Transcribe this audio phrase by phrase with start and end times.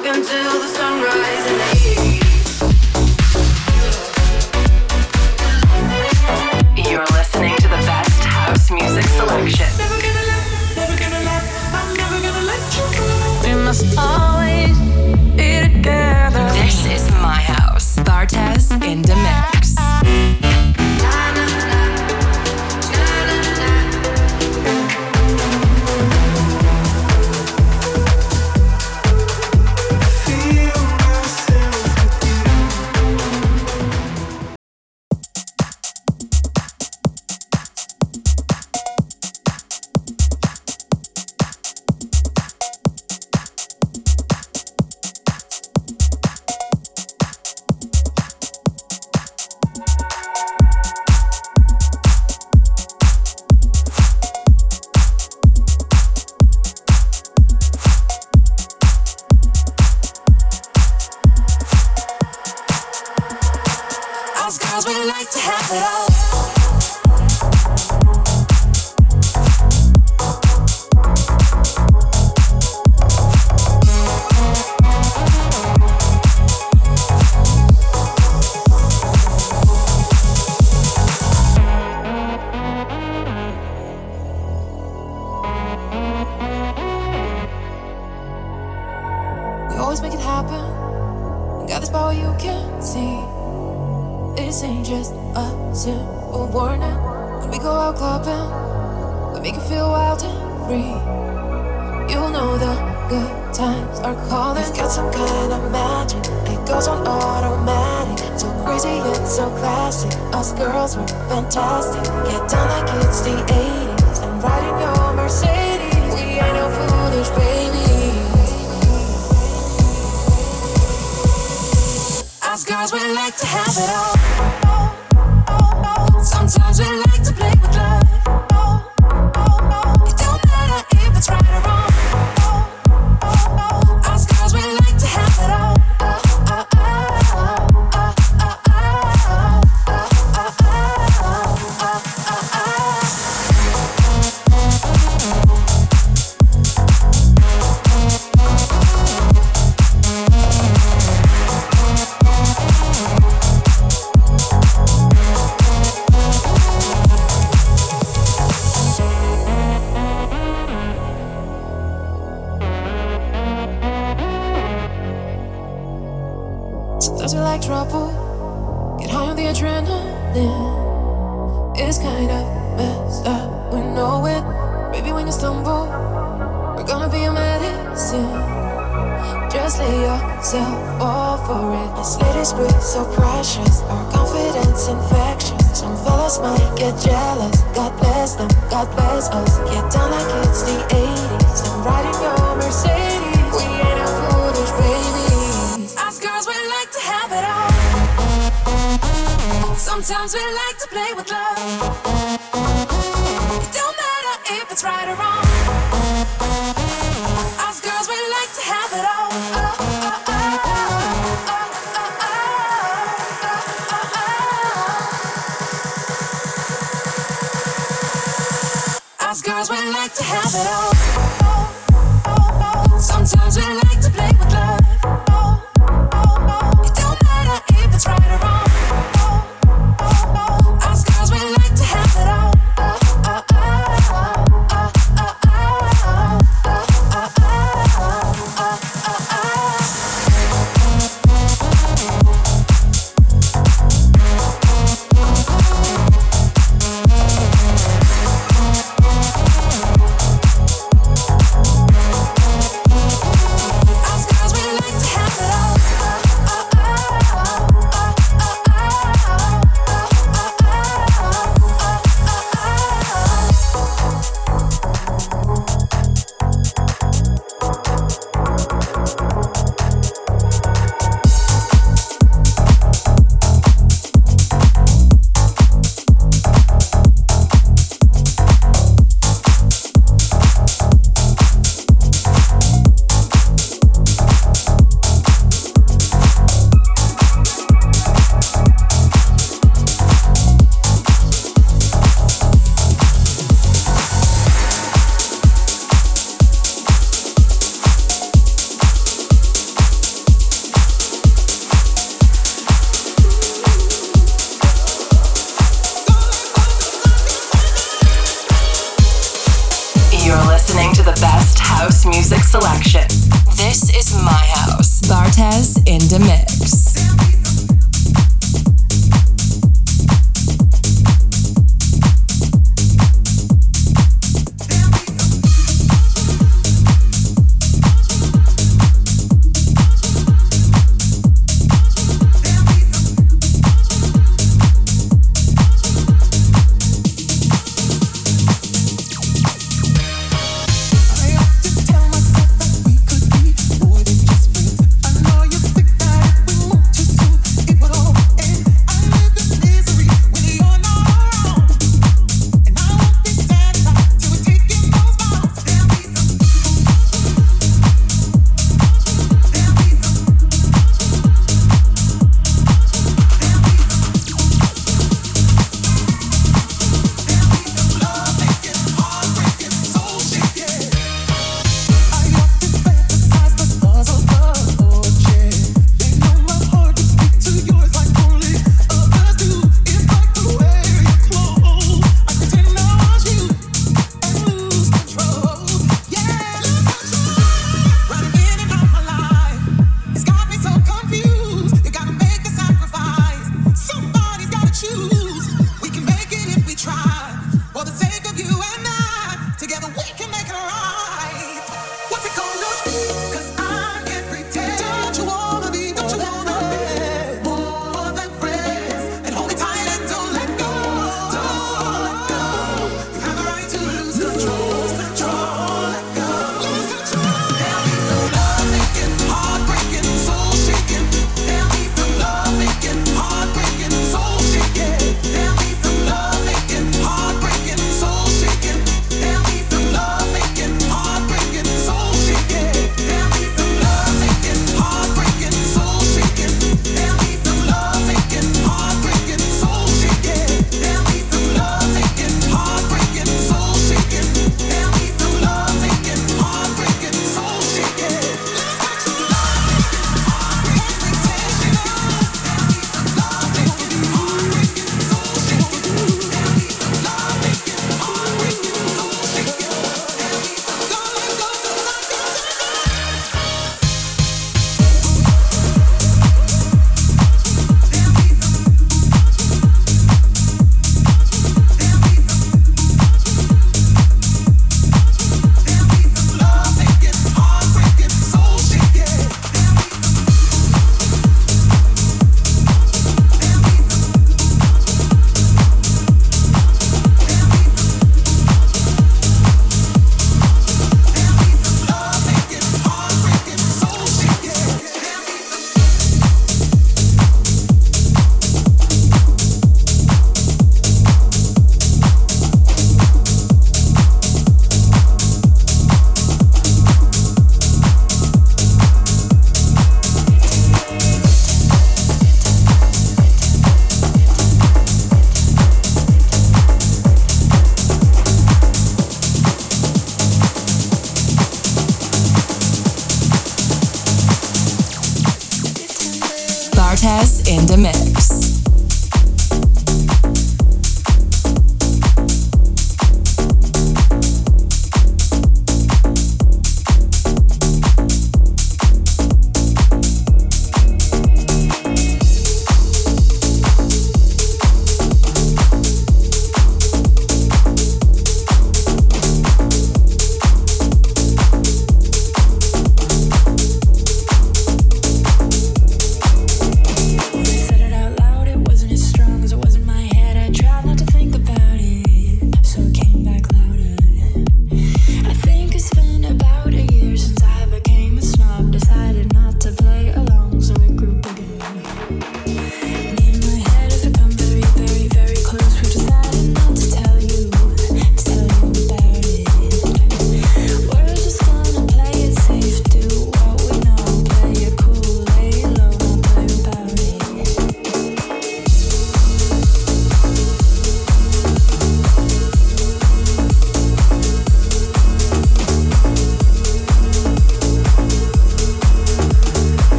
[0.00, 2.07] Welcome to the sunrise
[123.48, 124.14] have it all.
[126.22, 127.27] Sometimes we like to.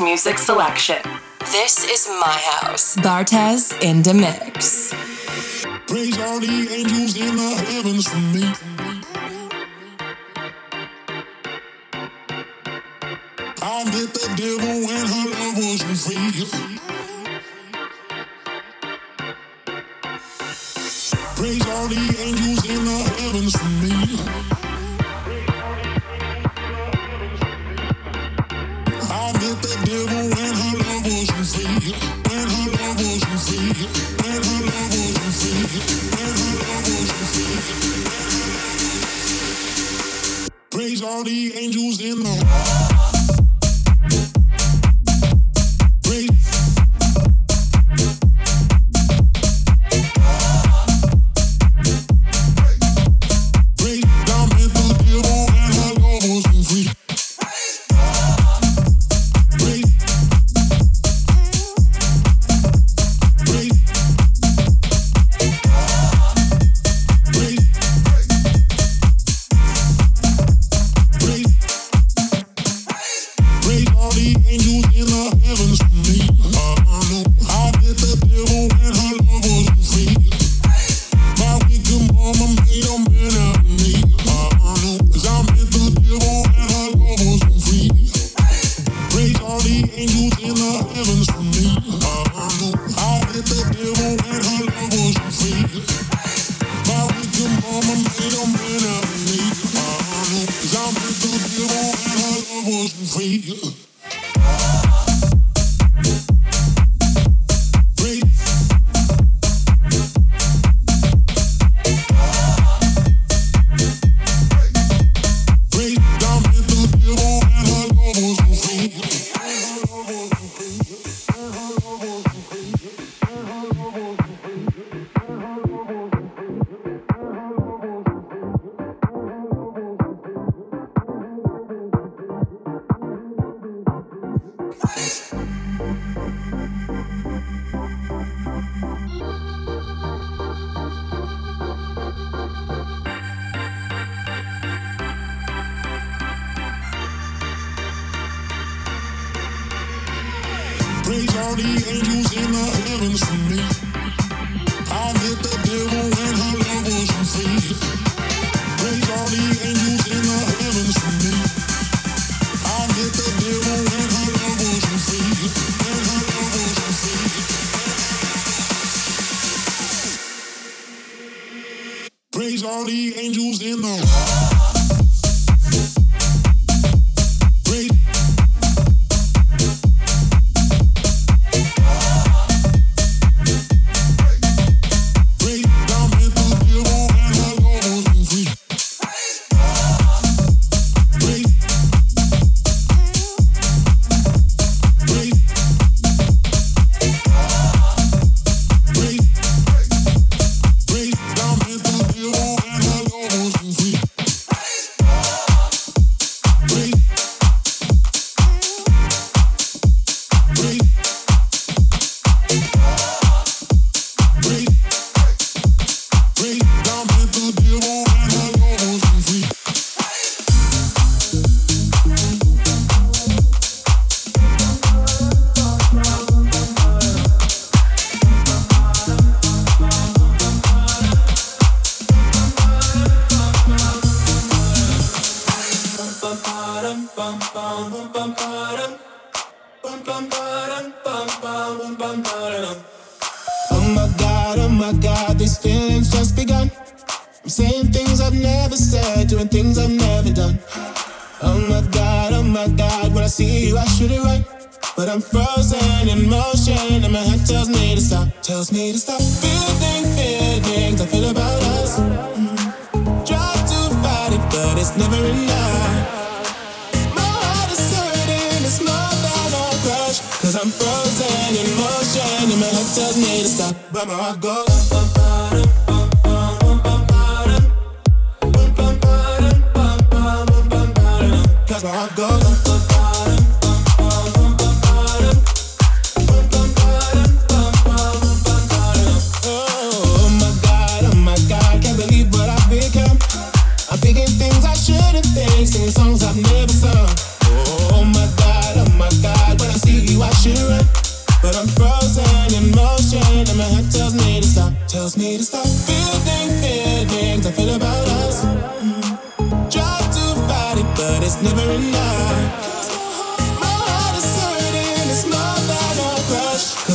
[0.00, 0.96] Music selection.
[1.52, 2.96] This is my house.
[2.96, 4.92] Bartez in the mix.
[5.86, 8.69] Praise all the angels in the heavens for me.